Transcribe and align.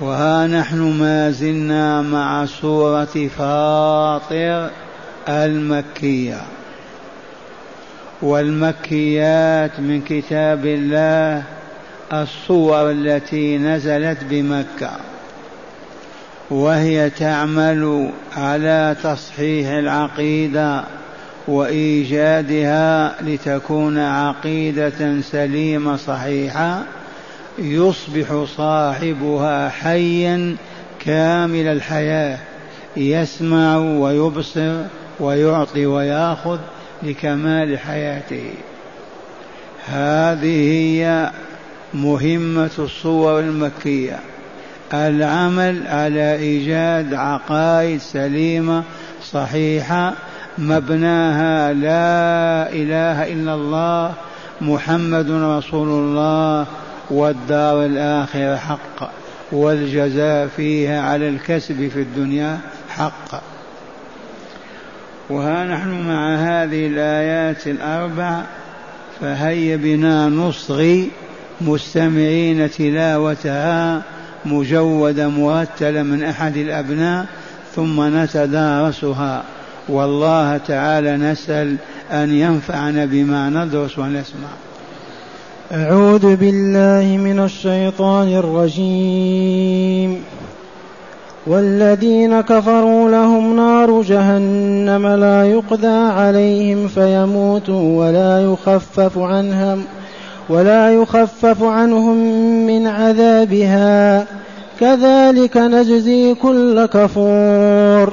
وها 0.00 0.46
نحن 0.46 0.78
ما 0.78 1.30
زلنا 1.30 2.02
مع 2.02 2.46
سورة 2.46 3.28
فاطر 3.38 4.70
المكية. 5.28 6.40
والمكيات 8.22 9.80
من 9.80 10.00
كتاب 10.00 10.66
الله 10.66 11.42
الصور 12.12 12.90
التي 12.90 13.58
نزلت 13.58 14.18
بمكة. 14.30 14.90
وهي 16.50 17.10
تعمل 17.10 18.10
على 18.36 18.96
تصحيح 19.02 19.68
العقيدة 19.68 20.84
وإيجادها 21.48 23.14
لتكون 23.22 23.98
عقيدة 23.98 25.20
سليمة 25.20 25.96
صحيحة 25.96 26.82
يصبح 27.58 28.44
صاحبها 28.56 29.68
حيا 29.68 30.56
كامل 31.00 31.66
الحياة 31.66 32.38
يسمع 32.96 33.76
ويبصر 33.76 34.74
ويعطي 35.20 35.86
ويأخذ 35.86 36.58
لكمال 37.02 37.78
حياته. 37.78 38.50
هذه 39.86 40.70
هي 40.70 41.30
مهمة 41.94 42.70
الصور 42.78 43.40
المكية. 43.40 44.18
العمل 44.94 45.86
على 45.86 46.34
إيجاد 46.34 47.14
عقائد 47.14 48.00
سليمة 48.00 48.82
صحيحة 49.22 50.12
مبناها 50.58 51.72
لا 51.72 52.72
إله 52.72 53.32
إلا 53.32 53.54
الله 53.54 54.12
محمد 54.60 55.30
رسول 55.30 55.88
الله 55.88 56.66
والدار 57.12 57.86
الآخرة 57.86 58.56
حق 58.56 59.10
والجزاء 59.52 60.46
فيها 60.56 61.00
على 61.00 61.28
الكسب 61.28 61.88
في 61.88 62.00
الدنيا 62.00 62.58
حق. 62.88 63.42
وها 65.30 65.64
نحن 65.64 66.08
مع 66.08 66.36
هذه 66.36 66.86
الآيات 66.86 67.66
الأربع 67.66 68.42
فهيا 69.20 69.76
بنا 69.76 70.28
نصغي 70.28 71.10
مستمعين 71.60 72.70
تلاوتها 72.70 74.02
مجودة 74.44 75.28
مرتلة 75.28 76.02
من 76.02 76.24
أحد 76.24 76.56
الأبناء 76.56 77.26
ثم 77.74 78.16
نتدارسها. 78.16 79.42
والله 79.88 80.56
تعالى 80.56 81.16
نسأل 81.16 81.76
أن 82.10 82.32
ينفعنا 82.32 83.04
بما 83.04 83.50
ندرس 83.50 83.98
ونسمع. 83.98 84.48
أعوذ 85.72 86.36
بالله 86.36 87.16
من 87.16 87.40
الشيطان 87.40 88.28
الرجيم. 88.28 90.22
والذين 91.46 92.40
كفروا 92.40 93.10
لهم 93.10 93.56
نار 93.56 94.02
جهنم 94.02 95.06
لا 95.06 95.44
يقضى 95.44 95.86
عليهم 95.86 96.88
فيموتوا 96.88 98.06
ولا 98.06 98.52
يخفف 98.52 99.18
عنهم 99.18 99.84
ولا 100.48 100.94
يخفف 100.94 101.62
عنهم 101.62 102.16
من 102.66 102.86
عذابها. 102.86 104.26
كذلك 104.80 105.56
نجزي 105.56 106.34
كل 106.34 106.86
كفور. 106.86 108.12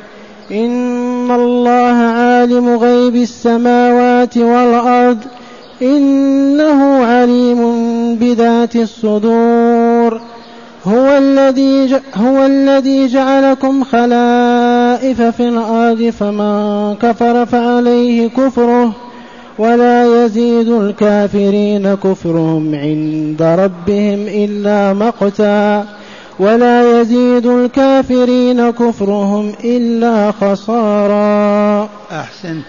إن 0.51 1.31
الله 1.31 1.97
عالم 2.19 2.69
غيب 2.69 3.15
السماوات 3.15 4.37
والأرض 4.37 5.17
إنه 5.81 7.05
عليم 7.05 7.61
بذات 8.15 8.75
الصدور. 8.75 10.21
هو 10.85 11.17
الذي 11.17 11.99
هو 12.15 12.45
الذي 12.45 13.07
جعلكم 13.07 13.83
خلائف 13.83 15.21
في 15.21 15.49
الأرض 15.49 16.13
فمن 16.19 16.95
كفر 16.95 17.45
فعليه 17.45 18.29
كفره 18.29 18.95
ولا 19.57 20.25
يزيد 20.25 20.69
الكافرين 20.69 21.95
كفرهم 21.95 22.75
عند 22.75 23.41
ربهم 23.41 24.19
إلا 24.27 24.93
مقتا. 24.93 25.85
ولا 26.39 27.01
يزيد 27.01 27.45
الكافرين 27.45 28.71
كفرهم 28.71 29.55
إلا 29.63 30.31
خسارا. 30.31 31.89
أحسنت. 32.11 32.65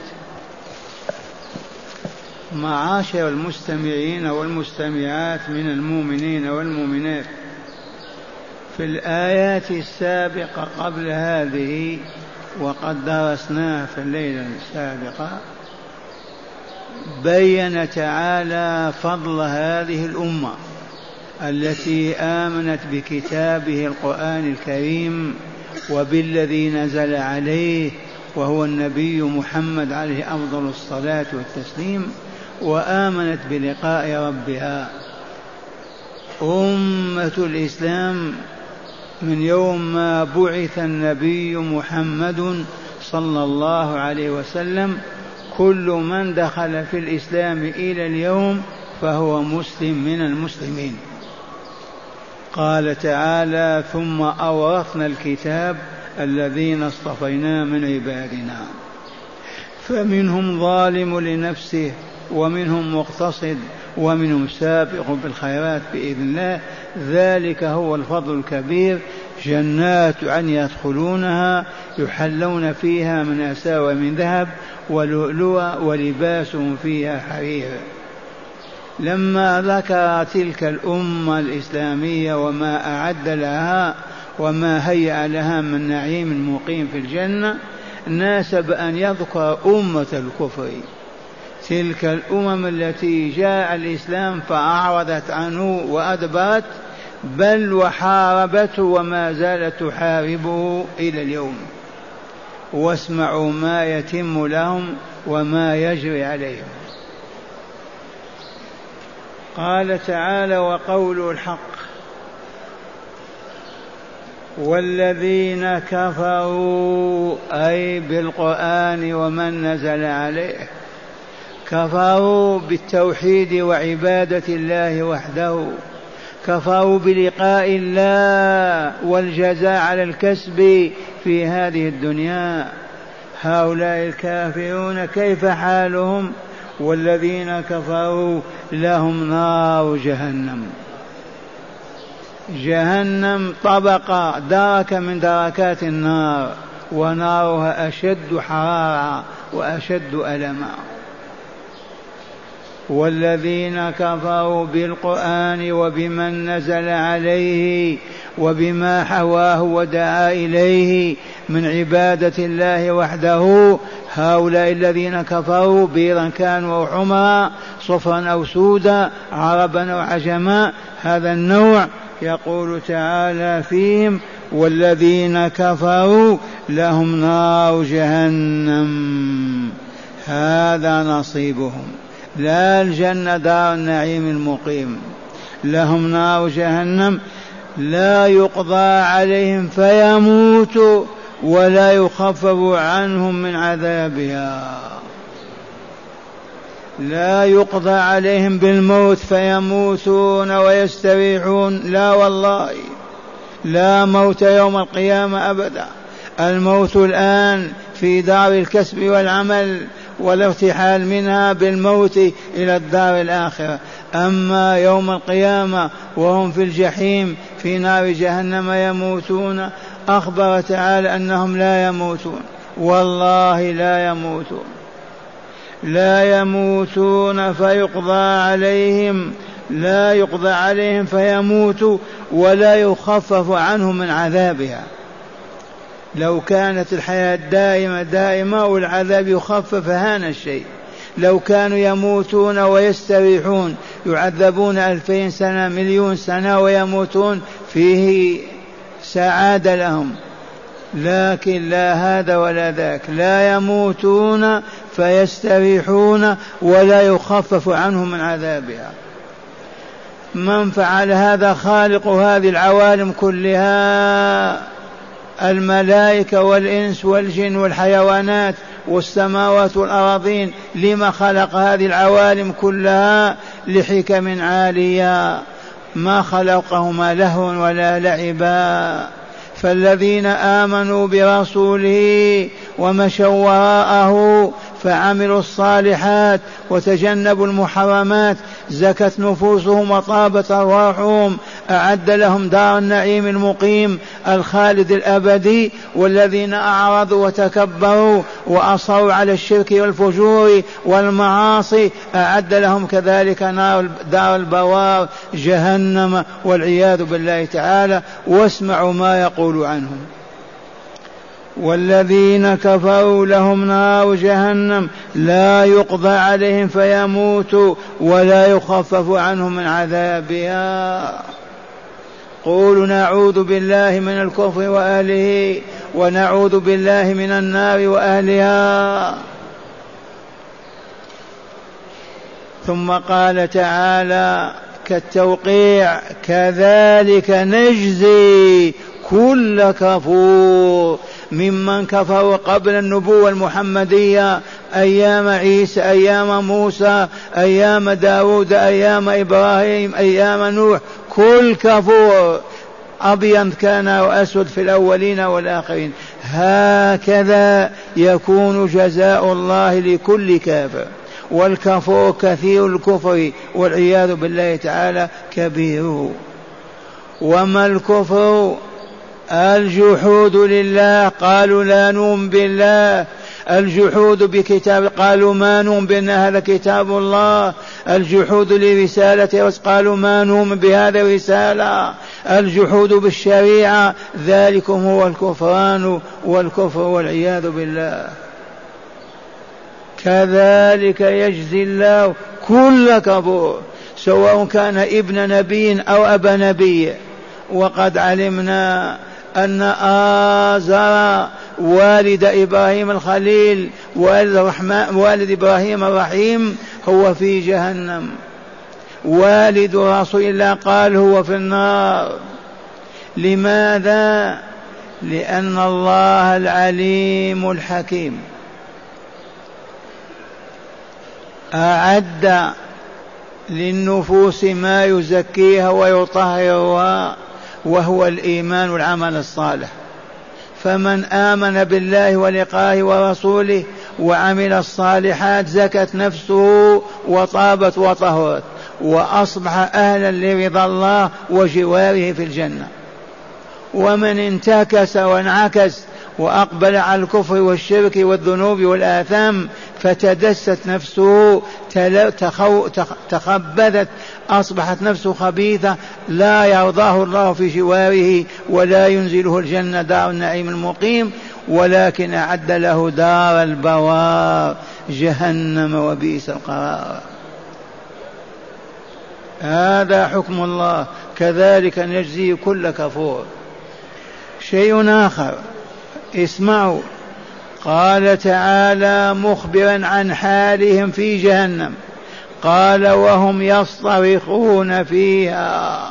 معاشر 2.56 3.28
المستمعين 3.28 4.26
والمستمعات 4.26 5.40
من 5.48 5.70
المؤمنين 5.70 6.48
والمؤمنات 6.48 7.24
في 8.76 8.84
الآيات 8.84 9.70
السابقة 9.70 10.68
قبل 10.78 11.10
هذه 11.10 11.98
وقد 12.60 13.04
درسناها 13.04 13.86
في 13.86 13.98
الليلة 14.00 14.46
السابقة 14.56 15.30
بين 17.24 17.90
تعالى 17.90 18.92
فضل 19.02 19.40
هذه 19.40 20.06
الأمة. 20.06 20.52
التي 21.42 22.14
آمنت 22.16 22.80
بكتابه 22.92 23.86
القرآن 23.86 24.52
الكريم 24.52 25.34
وبالذي 25.90 26.70
نزل 26.70 27.14
عليه 27.14 27.90
وهو 28.36 28.64
النبي 28.64 29.22
محمد 29.22 29.92
عليه 29.92 30.34
أفضل 30.34 30.68
الصلاة 30.68 31.26
والتسليم 31.32 32.06
وآمنت 32.62 33.38
بلقاء 33.50 34.10
ربها. 34.10 34.90
أمة 36.42 37.32
الإسلام 37.38 38.32
من 39.22 39.42
يوم 39.42 39.92
ما 39.94 40.24
بعث 40.24 40.78
النبي 40.78 41.56
محمد 41.56 42.64
صلى 43.02 43.44
الله 43.44 43.98
عليه 43.98 44.30
وسلم 44.30 44.98
كل 45.58 46.02
من 46.10 46.34
دخل 46.34 46.84
في 46.86 46.98
الإسلام 46.98 47.64
إلى 47.64 48.06
اليوم 48.06 48.62
فهو 49.00 49.42
مسلم 49.42 50.04
من 50.04 50.20
المسلمين. 50.20 50.96
قال 52.52 52.98
تعالى 52.98 53.84
ثم 53.92 54.22
أورثنا 54.22 55.06
الكتاب 55.06 55.76
الذين 56.20 56.82
اصطفينا 56.82 57.64
من 57.64 57.84
عبادنا. 57.84 58.60
فمنهم 59.88 60.60
ظالم 60.60 61.20
لنفسه 61.20 61.92
ومنهم 62.30 62.94
مقتصد 62.96 63.58
ومنهم 63.96 64.48
سابق 64.48 65.10
بالخيرات 65.22 65.82
بإذن 65.92 66.22
الله. 66.22 66.60
ذلك 67.08 67.64
هو 67.64 67.94
الفضل 67.94 68.38
الكبير. 68.38 68.98
جنات 69.44 70.24
عن 70.24 70.48
يدخلونها 70.48 71.66
يحلون 71.98 72.72
فيها 72.72 73.22
من 73.22 73.40
أساوى 73.40 73.94
من 73.94 74.14
ذهب 74.14 74.48
ولؤلؤا 74.90 75.76
ولباسهم 75.76 76.76
فيها 76.82 77.20
حرير. 77.20 77.68
لما 78.98 79.62
ذكر 79.66 80.24
تلك 80.24 80.64
الأمة 80.64 81.38
الإسلامية 81.38 82.46
وما 82.46 82.94
أعد 82.94 83.28
لها 83.28 83.94
وما 84.38 84.90
هيأ 84.90 85.28
لها 85.28 85.60
من 85.60 85.88
نعيم 85.88 86.54
مقيم 86.54 86.88
في 86.92 86.98
الجنة 86.98 87.58
ناسب 88.06 88.70
أن 88.70 88.96
يذكر 88.96 89.58
أمة 89.66 90.06
الكفر. 90.12 90.68
تلك 91.68 92.04
الأمم 92.04 92.66
التي 92.66 93.28
جاء 93.28 93.74
الإسلام 93.74 94.40
فأعرضت 94.40 95.30
عنه 95.30 95.84
وأدبرت 95.88 96.64
بل 97.24 97.72
وحاربته 97.72 98.82
وما 98.82 99.32
زالت 99.32 99.84
تحاربه 99.84 100.84
إلى 100.98 101.22
اليوم. 101.22 101.56
واسمعوا 102.72 103.52
ما 103.52 103.84
يتم 103.84 104.46
لهم 104.46 104.94
وما 105.26 105.76
يجري 105.76 106.24
عليهم. 106.24 106.81
قال 109.56 110.06
تعالى 110.06 110.58
وقول 110.58 111.30
الحق 111.30 111.72
والذين 114.58 115.78
كفروا 115.78 117.36
أي 117.52 118.00
بالقرآن 118.00 119.14
ومن 119.14 119.64
نزل 119.72 120.04
عليه 120.04 120.68
كفروا 121.70 122.58
بالتوحيد 122.58 123.54
وعبادة 123.54 124.42
الله 124.48 125.02
وحده 125.02 125.64
كفروا 126.46 126.98
بلقاء 126.98 127.66
الله 127.68 128.92
والجزاء 129.06 129.80
على 129.80 130.02
الكسب 130.02 130.90
في 131.24 131.46
هذه 131.46 131.88
الدنيا. 131.88 132.72
هؤلاء 133.42 134.06
الكافرون 134.06 135.04
كيف 135.04 135.44
حالهم؟ 135.44 136.32
والذين 136.80 137.60
كفروا 137.60 138.40
لهم 138.72 139.30
نار 139.30 139.96
جهنم. 139.96 140.66
جهنم 142.50 143.54
طبقة 143.64 144.38
دركة 144.38 144.98
من 144.98 145.20
دركات 145.20 145.82
النار 145.82 146.54
ونارها 146.92 147.88
أشد 147.88 148.38
حرارة 148.38 149.24
وأشد 149.52 150.14
ألما. 150.14 150.74
والذين 152.88 153.90
كفروا 153.90 154.66
بالقرآن 154.66 155.72
وبمن 155.72 156.50
نزل 156.50 156.88
عليه 156.88 157.98
وبما 158.38 159.04
حواه 159.04 159.62
ودعا 159.62 160.32
إليه 160.32 161.16
من 161.48 161.66
عبادة 161.66 162.32
الله 162.38 162.92
وحده. 162.92 163.78
هؤلاء 164.14 164.72
الذين 164.72 165.22
كفروا 165.22 165.86
بيضا 165.86 166.30
كانوا 166.38 166.76
أو 166.76 166.86
حمرا 166.86 167.50
صفرا 167.80 168.20
أو 168.20 168.44
سودا 168.44 169.10
عربا 169.32 169.92
أو 169.92 169.98
عجما 169.98 170.72
هذا 171.02 171.32
النوع 171.32 171.86
يقول 172.22 172.80
تعالى 172.88 173.62
فيهم 173.62 174.20
والذين 174.52 175.48
كفروا 175.48 176.38
لهم 176.68 177.20
نار 177.20 177.82
جهنم. 177.82 179.70
هذا 180.26 181.02
نصيبهم. 181.02 182.01
لا 182.36 182.82
الجنة 182.82 183.36
دار 183.36 183.74
النعيم 183.74 184.28
المقيم. 184.28 184.98
لهم 185.64 186.06
نار 186.06 186.48
جهنم 186.48 187.20
لا 187.78 188.26
يقضى 188.26 189.00
عليهم 189.00 189.68
فيموتوا 189.68 191.04
ولا 191.42 191.92
يخفف 191.92 192.58
عنهم 192.74 193.42
من 193.42 193.56
عذابها. 193.56 194.78
لا 196.98 197.44
يقضى 197.44 197.90
عليهم 197.90 198.58
بالموت 198.58 199.18
فيموتون 199.18 200.50
ويستريحون. 200.50 201.80
لا 201.84 202.12
والله 202.12 202.70
لا 203.64 204.04
موت 204.04 204.42
يوم 204.42 204.76
القيامة 204.76 205.50
أبدا. 205.50 205.86
الموت 206.40 206.96
الآن 206.96 207.72
في 207.94 208.22
دار 208.22 208.52
الكسب 208.52 208.98
والعمل. 208.98 209.86
والارتحال 210.22 211.06
منها 211.06 211.52
بالموت 211.52 212.16
إلى 212.54 212.76
الدار 212.76 213.20
الآخرة. 213.20 213.78
أما 214.14 214.78
يوم 214.78 215.10
القيامة 215.10 215.90
وهم 216.16 216.52
في 216.52 216.62
الجحيم 216.62 217.36
في 217.58 217.78
نار 217.78 218.06
جهنم 218.06 218.72
يموتون 218.72 219.70
أخبر 220.08 220.60
تعالى 220.60 221.16
أنهم 221.16 221.56
لا 221.56 221.86
يموتون. 221.86 222.40
والله 222.76 223.70
لا 223.70 224.08
يموتون. 224.08 224.64
لا 225.82 226.40
يموتون 226.40 227.52
فيقضى 227.52 228.40
عليهم 228.40 229.32
لا 229.70 230.12
يقضى 230.12 230.50
عليهم 230.50 231.04
فيموتوا 231.04 231.98
ولا 232.32 232.74
يخفف 232.74 233.50
عنهم 233.50 233.98
من 233.98 234.10
عذابها. 234.10 234.82
لو 236.14 236.40
كانت 236.40 236.92
الحياة 236.92 237.36
دائمة 237.36 238.02
دائمة 238.02 238.66
والعذاب 238.66 239.28
يخفف 239.28 239.88
هان 239.88 240.24
الشيء. 240.24 240.64
لو 241.18 241.40
كانوا 241.40 241.78
يموتون 241.78 242.58
ويستريحون 242.58 243.76
يعذبون 244.06 244.78
ألفين 244.78 245.30
سنة 245.30 245.68
مليون 245.68 246.16
سنة 246.16 246.60
ويموتون 246.60 247.42
فيه 247.72 248.40
سعادة 249.02 249.74
لهم. 249.74 250.14
لكن 250.94 251.68
لا 251.68 251.94
هذا 251.94 252.36
ولا 252.36 252.70
ذاك. 252.70 253.00
لا 253.08 253.54
يموتون 253.54 254.62
فيستريحون 254.96 256.36
ولا 256.62 257.02
يخفف 257.02 257.68
عنهم 257.68 258.10
من 258.10 258.20
عذابها. 258.20 258.90
من 260.34 260.70
فعل 260.70 261.12
هذا 261.12 261.54
خالق 261.54 262.06
هذه 262.06 262.48
العوالم 262.48 263.12
كلها 263.12 264.71
الملائكة 265.42 266.42
والإنس 266.42 267.04
والجن 267.04 267.56
والحيوانات 267.56 268.54
والسماوات 268.88 269.76
والأراضين 269.76 270.52
لما 270.74 271.10
خلق 271.10 271.54
هذه 271.54 271.86
العوالم 271.86 272.52
كلها 272.60 273.36
لحكم 273.66 274.42
عالية. 274.42 275.42
ما 275.94 276.22
خلقهما 276.22 277.14
لهوا 277.14 277.56
ولا 277.56 277.98
لعبا. 277.98 279.08
فالذين 279.62 280.26
آمنوا 280.26 281.06
برسوله 281.06 282.48
ومشوا 282.78 283.26
وراءه 283.26 284.52
فعملوا 284.82 285.38
الصالحات 285.38 286.40
وتجنبوا 286.70 287.46
المحرمات 287.46 288.36
زكت 288.70 289.12
نفوسهم 289.18 289.90
وطابت 289.90 290.50
أرواحهم 290.50 291.38
أعد 291.70 292.10
لهم 292.10 292.48
دار 292.48 292.78
النعيم 292.78 293.26
المقيم 293.26 293.98
الخالد 294.28 294.92
الأبدي 294.92 295.72
والذين 295.96 296.54
أعرضوا 296.54 297.26
وتكبروا 297.26 298.22
وأصروا 298.46 299.12
على 299.12 299.32
الشرك 299.32 299.72
والفجور 299.72 300.62
والمعاصي 300.84 301.90
أعد 302.14 302.54
لهم 302.54 302.86
كذلك 302.86 303.42
نار 303.42 303.88
دار 304.12 304.36
البوار 304.36 305.08
جهنم 305.34 306.24
والعياذ 306.44 307.04
بالله 307.04 307.44
تعالى. 307.44 308.02
واسمعوا 308.26 308.92
ما 308.92 309.22
يقول 309.22 309.64
عنهم. 309.64 309.98
والذين 311.56 312.54
كفروا 312.54 313.26
لهم 313.26 313.64
نار 313.64 314.14
جهنم 314.14 314.88
لا 315.14 315.64
يقضى 315.64 316.08
عليهم 316.08 316.68
فيموتوا 316.68 317.74
ولا 318.00 318.46
يخفف 318.46 319.10
عنهم 319.10 319.56
من 319.56 319.66
عذابها. 319.66 321.22
قولوا 322.44 322.86
نعوذ 322.86 323.42
بالله 323.42 324.00
من 324.00 324.22
الكفر 324.22 324.68
وأهله 324.68 325.60
ونعوذ 325.94 326.60
بالله 326.60 327.14
من 327.14 327.30
النار 327.30 327.88
وأهلها. 327.88 329.14
ثم 332.66 332.90
قال 332.90 333.50
تعالى 333.50 334.52
كالتوقيع 334.84 336.00
كذلك 336.22 337.30
نجزي 337.30 338.74
كل 339.12 339.70
كفور 339.70 340.98
ممن 341.32 341.86
كفروا 341.86 342.36
قبل 342.36 342.70
النبوة 342.70 343.28
المحمدية 343.28 344.40
أيام 344.74 345.28
عيسى 345.28 345.82
أيام 345.82 346.46
موسى 346.46 347.06
أيام 347.36 347.90
داود 347.90 348.52
أيام 348.52 349.08
إبراهيم 349.08 349.94
أيام 349.94 350.54
نوح 350.54 350.80
كل 351.10 351.54
كفور. 351.54 352.40
أبيض 353.00 353.54
كان 353.54 353.88
وأسود 353.88 354.46
في 354.46 354.60
الأولين 354.60 355.20
والآخرين. 355.20 355.92
هكذا 356.24 357.70
يكون 357.96 358.66
جزاء 358.66 359.32
الله 359.32 359.78
لكل 359.78 360.36
كافر. 360.38 360.86
والكفور 361.30 362.14
كثير 362.22 362.66
الكفر 362.66 363.30
والعياذ 363.54 364.14
بالله 364.14 364.56
تعالى 364.56 365.08
كبير. 365.36 366.08
وما 367.20 367.66
الكفر؟ 367.66 368.56
الجحود 369.32 370.36
لله 370.36 371.08
قالوا 371.08 371.64
لا 371.64 371.90
نؤمن 371.90 372.28
بالله. 372.28 373.06
الجحود 373.50 374.22
بكتاب 374.22 374.86
قالوا 374.86 375.34
ما 375.34 375.62
نؤمن 375.62 375.86
بأن 375.86 376.10
هذا 376.10 376.40
كتاب 376.40 376.98
الله. 376.98 377.54
الجحود 377.88 378.52
لرسالة 378.52 379.52
قالوا 379.64 379.96
ما 379.96 380.24
نؤمن 380.24 380.56
بهذا 380.56 381.00
الرسالة. 381.00 381.94
الجحود 382.26 382.92
بالشريعة 382.92 383.94
ذلكم 384.26 384.84
هو 384.84 385.06
الكفران 385.06 386.00
والكفر 386.24 386.80
والعياذ 386.80 387.50
بالله. 387.50 388.08
كذلك 390.04 391.00
يجزي 391.00 391.62
الله 391.62 392.14
كل 392.48 392.98
كفور 392.98 393.60
سواء 393.96 394.44
كان 394.44 394.76
ابن 394.78 395.28
نبي 395.28 395.80
أو 395.80 396.04
أبا 396.04 396.36
نبي. 396.36 396.92
وقد 397.52 397.98
علمنا 397.98 398.98
أن 399.36 399.62
آزر 400.52 401.28
والد 401.58 402.24
إبراهيم 402.24 402.90
الخليل 402.90 403.70
والد, 403.96 404.36
الرحمن 404.36 404.96
والد 404.96 405.30
إبراهيم 405.30 405.84
الرحيم 405.84 406.58
هو 406.88 407.14
في 407.14 407.40
جهنم. 407.40 408.10
والد 409.04 409.76
رسول 409.76 410.22
الله 410.22 410.52
قال 410.52 410.96
هو 410.96 411.22
في 411.22 411.34
النار. 411.34 412.18
لماذا؟ 413.16 414.38
لأن 415.02 415.58
الله 415.58 416.36
العليم 416.36 417.50
الحكيم. 417.50 418.20
أعد 421.54 422.52
للنفوس 423.50 424.44
ما 424.44 424.84
يزكيها 424.84 425.70
ويطهرها. 425.70 427.16
وهو 427.64 428.06
الإيمان 428.06 428.70
والعمل 428.70 429.16
الصالح. 429.16 429.68
فمن 430.64 431.04
آمن 431.04 431.64
بالله 431.64 432.16
ولقائه 432.16 432.82
ورسوله 432.82 433.64
وعمل 433.98 434.52
الصالحات 434.52 435.48
زكت 435.48 435.88
نفسه 435.94 436.82
وطابت 437.08 437.78
وطهرت 437.78 438.42
وأصبح 438.80 439.70
أهلا 439.74 440.10
لرضا 440.10 440.66
الله 440.66 441.10
وجواره 441.30 442.12
في 442.12 442.24
الجنة. 442.24 442.68
ومن 443.74 444.18
انتكس 444.18 444.96
وانعكس 444.96 445.80
وأقبل 446.18 446.76
على 446.76 447.02
الكفر 447.02 447.40
والشرك 447.40 447.96
والذنوب 447.96 448.62
والآثام 448.62 449.48
فتدست 449.82 450.58
نفسه 450.66 451.42
تخبثت 453.08 453.88
أصبحت 454.30 454.82
نفسه 454.82 455.12
خبيثة 455.12 455.76
لا 456.08 456.44
يرضاه 456.44 457.02
الله 457.02 457.32
في 457.32 457.48
جواره 457.48 458.24
ولا 458.48 458.86
ينزله 458.86 459.38
الجنة 459.38 459.82
دار 459.82 460.10
النعيم 460.10 460.48
المقيم 460.48 461.12
ولكن 461.48 462.14
أعد 462.14 462.52
له 462.52 462.90
دار 462.90 463.42
البوار 463.42 464.56
جهنم 464.90 465.74
وبئس 465.74 466.30
القرار. 466.30 467.00
هذا 469.40 470.08
حكم 470.08 470.42
الله 470.44 470.86
كذلك 471.18 471.78
نجزي 471.78 472.34
كل 472.34 472.70
كفور. 472.70 473.24
شيء 474.40 474.88
آخر 474.88 475.34
اسمعوا. 476.14 476.80
قال 477.64 478.18
تعالى 478.18 479.14
مخبرا 479.14 479.86
عن 479.86 480.14
حالهم 480.14 480.90
في 480.90 481.16
جهنم. 481.16 481.74
قال 482.42 482.88
وهم 482.88 483.42
يصطرخون 483.42 484.84
فيها. 484.84 485.88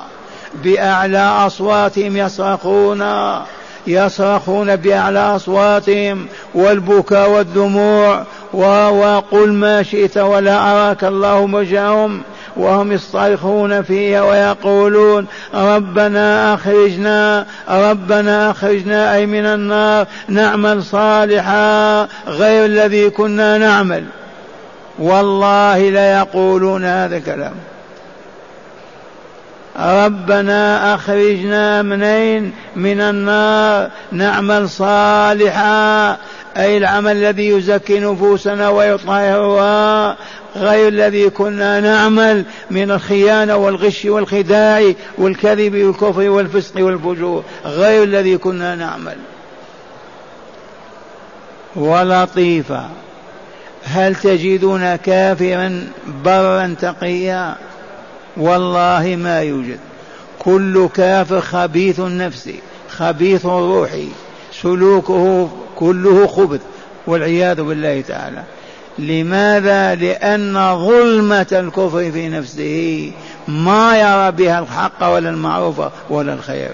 بأعلى 0.63 1.19
أصواتهم 1.19 2.17
يصرخون. 2.17 3.03
يصرخون 3.87 4.75
بأعلى 4.75 5.19
أصواتهم. 5.19 6.25
والبكاء 6.55 7.29
والدموع. 7.29 8.23
وقل 8.53 9.53
ما 9.53 9.83
شئت 9.83 10.17
ولا 10.17 10.71
أراك 10.71 11.03
الله 11.03 11.39
وجههم 11.39 12.21
وهم 12.55 12.91
يصطرخون 12.91 13.81
فيها 13.81 14.21
ويقولون 14.21 15.25
ربنا 15.53 16.53
أخرجنا 16.53 17.45
ربنا 17.69 18.51
أخرجنا 18.51 19.15
أي 19.15 19.25
من 19.25 19.45
النار 19.45 20.07
نعمل 20.27 20.83
صالحا 20.83 22.07
غير 22.27 22.65
الذي 22.65 23.09
كنا 23.09 23.57
نعمل. 23.57 24.03
والله 24.99 25.89
ليقولون 25.89 26.85
هذا 26.85 27.17
الكلام. 27.17 27.53
ربنا 29.79 30.93
أخرجنا 30.95 31.81
منين؟ 31.81 32.53
من 32.75 33.01
النار 33.01 33.89
نعمل 34.11 34.69
صالحا 34.69 36.17
أي 36.57 36.77
العمل 36.77 37.11
الذي 37.11 37.47
يزكي 37.47 37.99
نفوسنا 37.99 38.69
ويطهرها 38.69 40.17
غير 40.55 40.87
الذي 40.87 41.29
كنا 41.29 41.79
نعمل 41.79 42.45
من 42.71 42.91
الخيانة 42.91 43.55
والغش 43.55 44.05
والخداع 44.05 44.93
والكذب 45.17 45.75
والكفر 45.75 46.29
والفسق 46.29 46.83
والفجور 46.83 47.43
غير 47.65 48.03
الذي 48.03 48.37
كنا 48.37 48.75
نعمل. 48.75 49.17
ولطيفة 51.75 52.85
هل 53.83 54.15
تجدون 54.15 54.95
كافرا 54.95 55.87
برا 56.25 56.75
تقيا؟ 56.81 57.55
والله 58.37 59.15
ما 59.19 59.41
يوجد. 59.41 59.79
كل 60.39 60.89
كافر 60.93 61.41
خبيث 61.41 61.99
النفس 61.99 62.49
خبيث 62.89 63.45
روحي 63.45 64.07
سلوكه 64.61 65.49
كله 65.81 66.27
خبث 66.27 66.61
والعياذ 67.07 67.61
بالله 67.61 68.01
تعالى. 68.01 68.43
لماذا؟ 68.99 69.95
لأن 69.95 70.77
ظلمة 70.87 71.47
الكفر 71.51 72.11
في 72.11 72.29
نفسه 72.29 73.11
ما 73.47 73.97
يرى 73.97 74.31
بها 74.31 74.59
الحق 74.59 75.07
ولا 75.07 75.29
المعروف 75.29 75.81
ولا 76.09 76.33
الخير. 76.33 76.69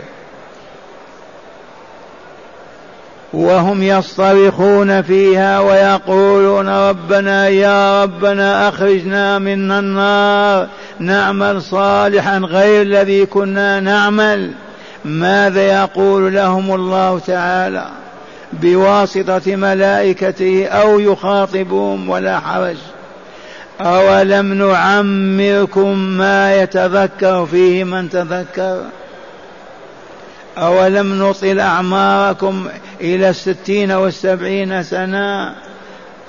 وهم 3.34 3.84
يصطرخون 3.84 5.02
فيها 5.02 5.60
ويقولون 5.60 6.70
ربنا 6.70 7.48
يا 7.48 8.04
ربنا 8.04 8.70
أخرجنا 8.70 9.40
من 9.40 9.72
النار 9.72 10.68
نعمل 11.00 11.62
صالحا 11.62 12.38
غير 12.38 12.82
الذي 12.82 13.26
كنا 13.26 13.80
نعمل. 13.80 14.52
ماذا 15.06 15.62
يقول 15.62 16.34
لهم 16.34 16.76
الله 16.76 17.20
تعالى؟ 17.20 18.07
بواسطة 18.54 19.56
ملائكته 19.56 20.66
أو 20.66 21.00
يخاطبهم 21.00 22.10
ولا 22.10 22.40
حرج. 22.40 22.78
أولم 23.82 24.54
نعمركم 24.54 25.98
ما 25.98 26.56
يتذكر 26.56 27.46
فيه 27.46 27.84
من 27.84 28.10
تذكر؟ 28.10 28.82
أولم 30.58 31.24
نطل 31.24 31.60
أعماركم 31.60 32.68
إلى 33.02 33.30
الستين 33.30 33.92
والسبعين 33.92 34.84
سنة؟ 34.84 35.56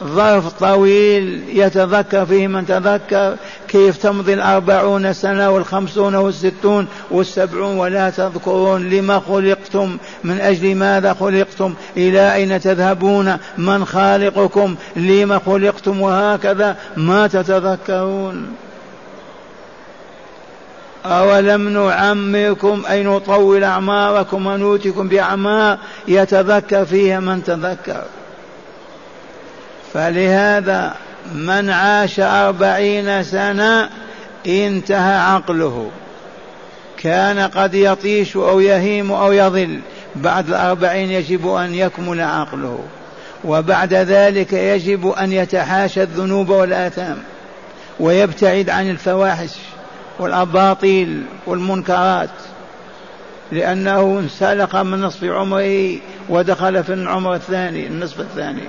ظرف 0.05 0.53
طويل 0.53 1.43
يتذكر 1.53 2.27
فيه 2.27 2.47
من 2.47 2.67
تذكر؟ 2.67 3.37
كيف 3.69 3.97
تمضي 3.97 4.35
الأربعون 4.35 5.13
سنة 5.13 5.51
والخمسون 5.51 6.15
والستون 6.15 6.87
والسبعون 7.11 7.77
ولا 7.77 8.11
تذكرون 8.11 8.91
لما 8.91 9.23
خلقتم؟ 9.29 9.99
من 10.25 10.41
أجل 10.41 10.75
ماذا 10.75 11.15
خلقتم؟ 11.15 11.75
إلى 11.97 12.35
أين 12.35 12.61
تذهبون؟ 12.61 13.37
من 13.59 13.85
خالقكم؟ 13.85 14.75
لما 14.97 15.41
خلقتم؟ 15.47 16.01
وهكذا 16.01 16.77
ما 16.97 17.27
تتذكرون. 17.27 18.47
أولم 21.07 21.69
نعمركم 21.69 22.83
أي 22.91 23.03
نطول 23.03 23.65
أعماركم 23.65 24.47
ونوتكم 24.47 25.09
بأعمار 25.09 25.79
يتذكر 26.09 26.85
فيها 26.85 27.21
من 27.21 27.45
تذكر. 27.45 28.03
فلهذا 29.95 30.95
من 31.35 31.71
عاش 31.71 32.21
أربعين 32.21 33.23
سنة 33.23 33.89
انتهى 34.47 35.19
عقله. 35.19 35.91
كان 36.99 37.39
قد 37.39 37.75
يطيش 37.75 38.37
أو 38.37 38.61
يهيم 38.61 39.13
أو 39.13 39.33
يضل. 39.33 39.81
بعد 40.17 40.49
الأربعين 40.49 41.11
يجب 41.11 41.49
أن 41.49 41.75
يكمل 41.75 42.21
عقله. 42.21 42.79
وبعد 43.45 43.95
ذلك 43.95 44.53
يجب 44.53 45.09
أن 45.09 45.33
يتحاشى 45.33 46.03
الذنوب 46.03 46.49
والآثام. 46.49 47.17
ويبتعد 48.01 48.71
عن 48.71 48.91
الفواحش 48.91 49.51
والأباطيل 50.19 51.23
والمنكرات. 51.47 52.31
لأنه 53.53 54.19
انسلخ 54.19 54.77
من 54.77 55.01
نصف 55.01 55.25
عمره 55.25 55.97
ودخل 56.29 56.85
في 56.85 56.93
العمر 56.93 57.35
الثاني 57.35 57.87
النصف 57.87 58.21
الثاني. 58.21 58.63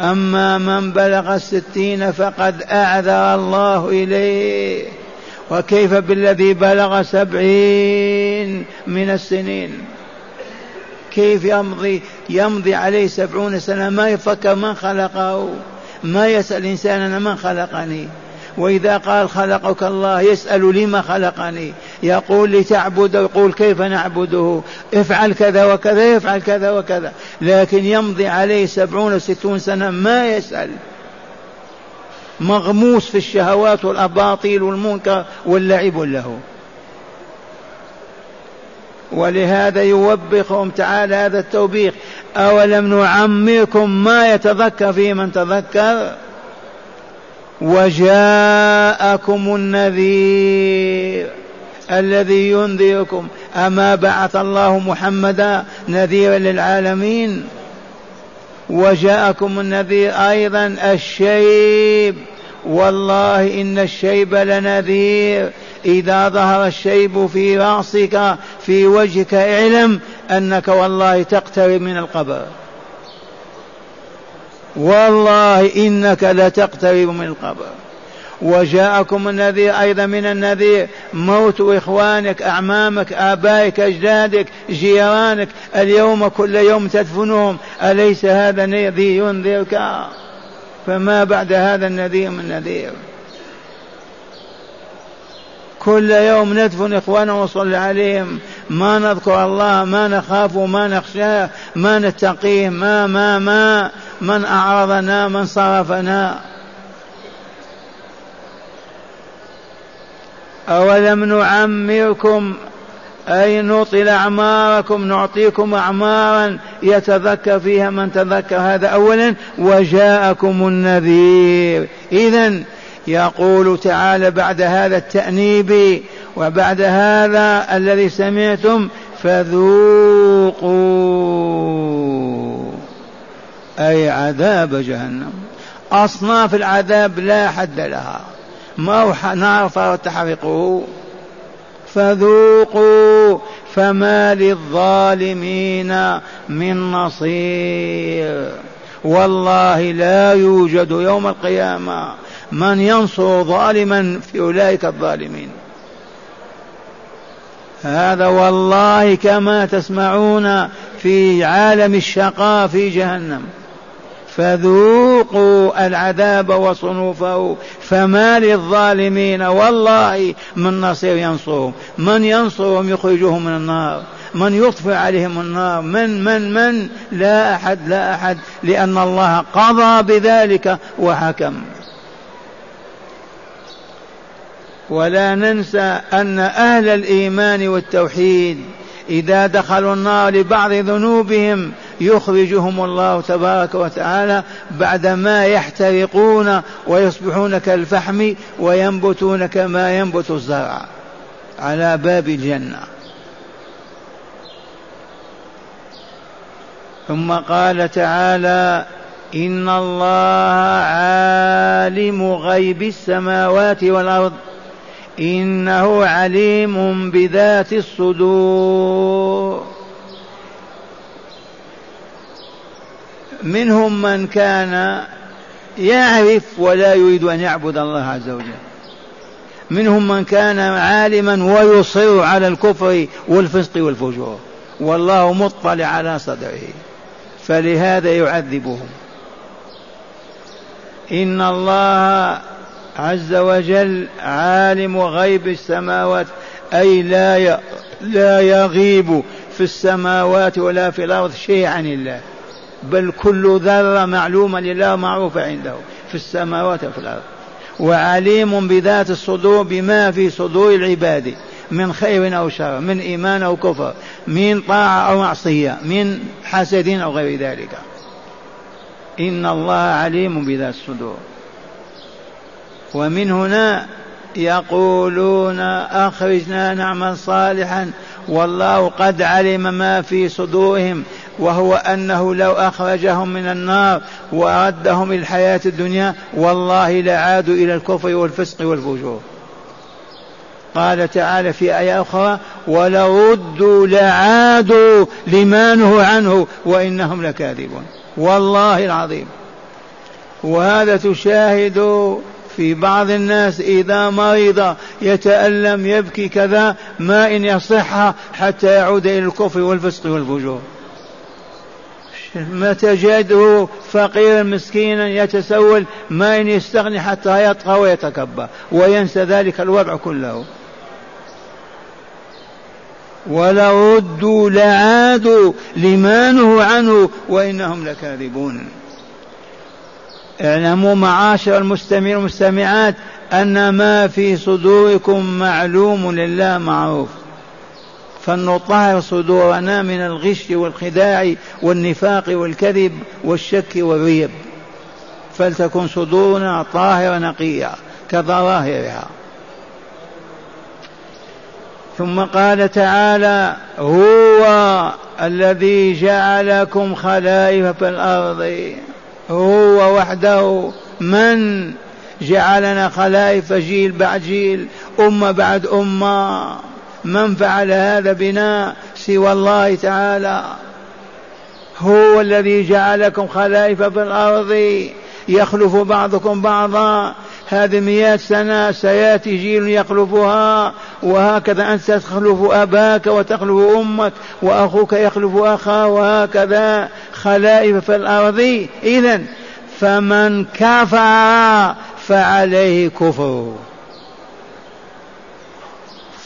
أما 0.00 0.58
من 0.58 0.92
بلغ 0.92 1.34
الستين 1.34 2.12
فقد 2.12 2.62
أعذر 2.62 3.34
الله 3.34 3.88
إليه. 3.88 4.84
وكيف 5.50 5.94
بالذي 5.94 6.54
بلغ 6.54 7.02
سبعين 7.02 8.64
من 8.86 9.10
السنين؟ 9.10 9.78
كيف 11.10 11.44
يمضي 11.44 12.02
يمضي 12.28 12.74
عليه 12.74 13.06
سبعون 13.06 13.60
سنة؟ 13.60 13.90
ما 13.90 14.08
يفكر 14.08 14.54
من 14.54 14.74
خلقه. 14.74 15.48
ما 16.04 16.28
يسأل 16.28 16.64
الإنسان 16.64 17.00
أنا 17.00 17.18
من 17.18 17.36
خلقني. 17.36 18.08
وإذا 18.58 18.96
قال 18.96 19.30
خلقك 19.30 19.82
الله 19.82 20.20
يسأل 20.20 20.74
لما 20.74 21.02
خلقني؟ 21.02 21.72
يقول 22.02 22.52
لتعبد 22.52 23.14
يقول 23.14 23.52
كيف 23.52 23.80
نعبده؟ 23.80 24.60
افعل 24.94 25.32
كذا 25.32 25.74
وكذا 25.74 26.14
يفعل 26.14 26.40
كذا 26.40 26.70
وكذا. 26.70 27.12
لكن 27.40 27.84
يمضي 27.84 28.26
عليه 28.26 28.66
سبعون 28.66 29.18
ستون 29.18 29.58
سنة 29.58 29.90
ما 29.90 30.28
يسأل. 30.28 30.70
مغموس 32.40 33.06
في 33.06 33.18
الشهوات 33.18 33.84
والأباطيل 33.84 34.62
والمنكر 34.62 35.24
واللعب 35.46 35.98
له. 35.98 36.38
ولهذا 39.12 39.82
يوبخهم 39.82 40.70
تعالى 40.70 41.14
هذا 41.14 41.38
التوبيخ. 41.38 41.94
أولم 42.36 43.00
نعمركم 43.00 43.90
ما 44.04 44.34
يتذكر 44.34 44.92
فيه 44.92 45.14
من 45.14 45.32
تذكر؟ 45.32 46.14
وجاءكم 47.60 49.54
النذير 49.54 51.26
الذي 51.90 52.50
ينذركم. 52.50 53.28
أما 53.56 53.94
بعث 53.94 54.36
الله 54.36 54.78
محمدا 54.78 55.64
نذيرا 55.88 56.38
للعالمين. 56.38 57.44
وجاءكم 58.70 59.60
النذير 59.60 60.12
أيضا 60.12 60.76
الشيب. 60.84 62.16
والله 62.66 63.60
إن 63.60 63.78
الشيب 63.78 64.34
لنذير. 64.34 65.50
إذا 65.84 66.28
ظهر 66.28 66.66
الشيب 66.66 67.26
في 67.26 67.58
رأسك 67.58 68.36
في 68.66 68.86
وجهك 68.86 69.34
اعلم 69.34 70.00
أنك 70.30 70.68
والله 70.68 71.22
تقترب 71.22 71.80
من 71.80 71.96
القبر. 71.96 72.46
والله 74.76 75.76
إنك 75.76 76.24
لتقترب 76.24 77.08
من 77.08 77.26
القبر. 77.26 77.66
وجاءكم 78.42 79.28
النذير 79.28 79.80
أيضا 79.80 80.06
من 80.06 80.26
النذير 80.26 80.88
موت 81.12 81.60
إخوانك 81.60 82.42
أعمامك 82.42 83.12
آبائك 83.12 83.80
أجدادك 83.80 84.46
جيرانك 84.70 85.48
اليوم 85.76 86.28
كل 86.28 86.54
يوم 86.54 86.88
تدفنهم. 86.88 87.56
أليس 87.82 88.24
هذا 88.24 88.64
الذي 88.64 89.16
ينذرك 89.16 89.80
فما 90.86 91.24
بعد 91.24 91.52
هذا 91.52 91.86
النذير 91.86 92.30
من 92.30 92.48
نذير. 92.48 92.92
كل 95.78 96.10
يوم 96.10 96.58
ندفن 96.58 96.92
إخواننا 96.92 97.32
ونصلي 97.32 97.76
عليهم. 97.76 98.38
ما 98.70 98.98
نذكر 98.98 99.44
الله 99.44 99.84
ما 99.84 100.08
نخاف 100.08 100.56
ما 100.56 100.88
نخشاه 100.88 101.50
ما 101.76 101.98
نتقيه 101.98 102.68
ما 102.68 103.06
ما 103.06 103.38
ما. 103.38 103.90
من 104.26 104.44
أعرضنا 104.44 105.28
من 105.28 105.46
صرفنا. 105.46 106.40
أولم 110.68 111.24
نعمركم؟ 111.24 112.54
أي 113.28 113.62
نطل 113.62 114.08
أعماركم 114.08 115.04
نعطيكم 115.04 115.74
أعمارا 115.74 116.58
يتذكر 116.82 117.60
فيها 117.60 117.90
من 117.90 118.12
تذكر 118.12 118.56
هذا. 118.56 118.88
أولا 118.88 119.34
وجاءكم 119.58 120.68
النذير. 120.68 121.88
إذا 122.12 122.52
يقول 123.06 123.78
تعالى 123.78 124.30
بعد 124.30 124.62
هذا 124.62 124.96
التأنيب 124.96 126.02
وبعد 126.36 126.80
هذا 126.80 127.76
الذي 127.76 128.08
سمعتم 128.08 128.88
فذوقوا. 129.22 130.64
أي 133.78 134.10
عذاب 134.10 134.74
جهنم. 134.74 135.32
أصناف 135.92 136.54
العذاب 136.54 137.18
لا 137.18 137.50
حد 137.50 137.80
لها. 137.80 138.20
ما 138.78 139.02
هو 139.02 139.34
نار 139.34 139.96
تحرقه. 139.96 140.82
فذوقوا 141.94 143.38
فما 143.74 144.34
للظالمين 144.34 146.20
من 146.48 146.92
نصير. 146.92 148.50
والله 149.04 149.80
لا 149.80 150.32
يوجد 150.32 150.90
يوم 150.90 151.26
القيامة 151.26 152.14
من 152.52 152.80
ينصر 152.80 153.42
ظالما 153.42 154.20
في 154.32 154.40
أولئك 154.40 154.84
الظالمين. 154.84 155.48
هذا 157.82 158.26
والله 158.26 159.14
كما 159.14 159.66
تسمعون 159.66 160.68
في 160.98 161.44
عالم 161.44 161.94
الشقاء 161.94 162.66
في 162.66 162.90
جهنم. 162.90 163.42
فذوقوا 164.36 165.86
العذاب 165.86 166.48
وصنوفه 166.48 167.56
فما 167.80 168.38
للظالمين 168.38 169.42
والله 169.42 170.34
من 170.56 170.80
نصير 170.80 171.16
ينصرهم. 171.16 171.72
من 171.98 172.24
ينصرهم 172.24 172.88
يخرجهم 172.88 173.44
من 173.44 173.56
النار 173.56 174.02
من 174.34 174.54
يطفئ 174.54 174.92
عليهم 174.92 175.40
النار. 175.40 175.82
من 175.82 176.24
من 176.24 176.54
من؟ 176.54 176.88
لا 177.12 177.54
أحد 177.54 177.88
لا 177.88 178.14
أحد 178.14 178.38
لأن 178.62 178.98
الله 178.98 179.44
قضى 179.54 180.02
بذلك 180.02 180.78
وحكم. 180.98 181.54
ولا 184.90 185.34
ننسى 185.34 186.00
أن 186.12 186.38
أهل 186.38 186.88
الإيمان 186.88 187.68
والتوحيد 187.68 188.64
إذا 189.08 189.46
دخلوا 189.46 189.94
النار 189.94 190.32
لبعض 190.32 190.72
ذنوبهم 190.72 191.72
يخرجهم 192.00 192.84
الله 192.84 193.20
تبارك 193.20 193.74
وتعالى 193.74 194.42
بعدما 194.70 195.46
يحترقون 195.46 196.60
ويصبحون 196.86 197.58
كالفحم 197.58 198.34
وينبتون 198.58 199.46
كما 199.46 199.98
ينبت 199.98 200.30
الزرع 200.30 200.86
على 201.58 201.96
باب 201.96 202.28
الجنة. 202.28 202.78
ثم 207.08 207.32
قال 207.32 207.90
تعالى 207.90 208.84
إن 209.34 209.68
الله 209.68 210.82
عالم 210.84 212.32
غيب 212.32 212.82
السماوات 212.82 213.84
والأرض. 213.84 214.32
إنه 215.20 216.04
عليم 216.04 217.10
بذات 217.10 217.72
الصدور. 217.72 219.64
منهم 223.42 224.02
من 224.02 224.26
كان 224.26 225.04
يعرف 225.78 226.42
ولا 226.58 226.94
يريد 226.94 227.24
أن 227.24 227.40
يعبد 227.40 227.78
الله 227.78 228.04
عز 228.04 228.28
وجل. 228.28 228.44
منهم 229.70 230.08
من 230.08 230.24
كان 230.24 230.58
عالما 230.58 231.54
ويصر 231.54 232.20
على 232.20 232.48
الكفر 232.48 233.06
والفسق 233.28 233.70
والفجور. 233.76 234.38
والله 234.80 235.32
مطلع 235.32 235.86
على 235.86 236.18
صدره. 236.18 236.60
فلهذا 237.46 238.16
يعذبهم. 238.16 238.88
إن 241.12 241.40
الله 241.40 242.40
عز 242.98 243.34
وجل 243.34 244.06
عالم 244.20 244.98
غيب 244.98 245.48
السماوات 245.48 246.26
أي 246.74 247.02
لا 247.02 247.60
لا 248.00 248.40
يغيب 248.40 249.22
في 249.56 249.60
السماوات 249.60 250.58
ولا 250.58 250.90
في 250.90 251.04
الأرض 251.04 251.34
شيء 251.34 251.66
عن 251.66 251.86
الله. 251.86 252.20
بل 252.82 253.12
كل 253.22 253.60
ذرة 253.60 254.04
معلومة 254.04 254.60
لله 254.60 254.96
معروفة 254.96 255.44
عنده 255.44 255.74
في 256.08 256.14
السماوات 256.14 256.84
وفي 256.84 256.98
الأرض. 256.98 257.22
وعليم 257.80 258.68
بذات 258.68 259.10
الصدور 259.10 259.62
بما 259.62 260.10
في 260.10 260.30
صدور 260.30 260.74
العباد 260.74 261.34
من 261.70 261.92
خير 261.92 262.38
أو 262.38 262.48
شر 262.48 262.80
من 262.80 263.00
إيمان 263.00 263.42
أو 263.42 263.56
كفر 263.56 263.94
من 264.26 264.60
طاعة 264.60 265.10
أو 265.10 265.18
معصية 265.18 265.78
من 265.82 266.18
حسد 266.44 266.88
أو 266.88 267.12
غير 267.12 267.38
ذلك. 267.40 267.70
إن 269.20 269.46
الله 269.46 269.74
عليم 269.74 270.44
بذات 270.44 270.74
الصدور. 270.74 271.16
ومن 272.94 273.30
هنا 273.30 273.86
يقولون 274.36 275.60
أخرجنا 275.90 276.74
نعمل 276.74 277.16
صالحا 277.16 277.90
والله 278.28 278.88
قد 278.88 279.22
علم 279.22 279.74
ما 279.74 280.02
في 280.02 280.28
صدورهم 280.28 281.04
وهو 281.38 281.74
أنه 281.74 282.34
لو 282.34 282.52
أخرجهم 282.52 283.28
من 283.28 283.46
النار 283.46 284.00
وأردهم 284.32 285.12
الحياة 285.12 285.60
الدنيا 285.66 286.14
والله 286.34 287.00
لعادوا 287.00 287.54
إلى 287.54 287.74
الكفر 287.74 288.14
والفسق 288.14 288.66
والفجور. 288.66 289.20
قال 290.74 291.10
تعالى 291.10 291.52
في 291.52 291.78
آية 291.78 292.02
أخرى 292.02 292.38
ولو 292.66 293.32
ردوا 293.32 293.86
لعادوا 293.86 295.06
لما 295.26 295.74
نهوا 295.74 296.04
عنه 296.04 296.46
وإنهم 296.64 297.26
لكاذبون. 297.26 297.84
والله 298.16 298.84
العظيم. 298.84 299.26
وهذا 300.44 300.96
تشاهد 300.96 301.78
في 302.56 302.74
بعض 302.74 303.10
الناس 303.10 303.60
إذا 303.60 304.10
مرض 304.10 304.76
يتألم 305.02 305.86
يبكي 305.86 306.28
كذا 306.28 306.76
ما 306.98 307.36
إن 307.36 307.44
يصح 307.44 308.14
حتى 308.32 308.66
يعود 308.66 309.06
إلى 309.06 309.18
الكفر 309.18 309.60
والفسق 309.60 310.06
والفجور. 310.10 310.60
ما 312.34 312.72
تجده 312.72 313.68
فقيرا 313.92 314.42
مسكينا 314.42 315.08
يتسول 315.08 315.84
ما 316.10 316.40
إن 316.40 316.48
يستغني 316.48 317.00
حتى 317.00 317.50
يطغى 317.50 317.78
ويتكبر 317.78 318.48
وينسى 318.72 319.24
ذلك 319.24 319.60
الوضع 319.60 319.96
كله. 319.96 320.44
ولو 323.26 323.96
ردوا 323.96 324.50
لعادوا 324.50 325.52
لما 325.76 326.32
نهوا 326.32 326.64
عنه 326.64 327.10
وإنهم 327.28 327.88
لكاذبون. 327.88 328.68
اعلموا 330.40 330.94
معاشر 330.94 331.58
المستمعين 331.58 332.16
والمستمعات 332.16 332.94
أن 333.32 333.68
ما 333.68 334.08
في 334.08 334.36
صدوركم 334.36 335.38
معلوم 335.38 336.12
لله 336.12 336.58
معروف. 336.58 337.08
فلنطهر 338.26 339.00
صدورنا 339.00 339.82
من 339.82 340.00
الغش 340.00 340.50
والخداع 340.50 341.34
والنفاق 341.62 342.24
والكذب 342.28 342.92
والشك 343.24 343.72
والريب. 343.76 344.30
فلتكن 345.38 345.88
صدورنا 345.88 346.66
طاهرة 346.72 347.18
نقية 347.18 347.70
كظواهرها. 348.10 349.06
ثم 351.98 352.20
قال 352.20 352.70
تعالى 352.70 353.56
هو 353.78 354.92
الذي 355.22 356.00
جعلكم 356.00 356.94
خلائف 356.94 357.66
في 357.66 357.88
الأرض. 357.88 358.72
هو 359.30 359.96
وحده 359.96 360.70
من 361.00 361.70
جعلنا 362.22 362.88
خلائف 362.88 363.52
جيل 363.52 363.92
بعد 363.92 364.22
جيل 364.22 364.66
أمة 365.00 365.30
بعد 365.30 365.66
أمة. 365.66 366.56
من 367.04 367.34
فعل 367.34 367.72
هذا 367.72 368.12
بنا 368.12 368.74
سوى 368.96 369.32
الله 369.32 369.74
تعالى. 369.74 370.44
هو 371.78 372.20
الذي 372.20 372.68
جعلكم 372.68 373.26
خلائف 373.26 373.82
في 373.82 374.02
الأرض 374.02 374.80
يخلف 375.28 375.76
بعضكم 375.76 376.42
بعضا. 376.42 377.14
هذه 377.48 377.80
مئات 377.80 378.20
سنة 378.20 378.72
سيأتي 378.72 379.36
جيل 379.36 379.68
يخلفها 379.68 380.72
وهكذا 381.02 381.72
أنت 381.72 381.90
تخلف 381.90 382.50
أباك 382.50 383.06
وتخلف 383.06 383.76
أمك 383.76 384.12
وأخوك 384.42 384.92
يخلف 384.92 385.36
أخاه 385.36 385.86
وهكذا 385.86 386.88
خلائف 387.12 387.76
في 387.84 387.96
الأرض. 387.96 388.66
إذا 388.82 389.20
فمن 389.80 390.44
كفر 390.44 391.74
فعليه 392.06 392.88
كفر. 392.88 393.52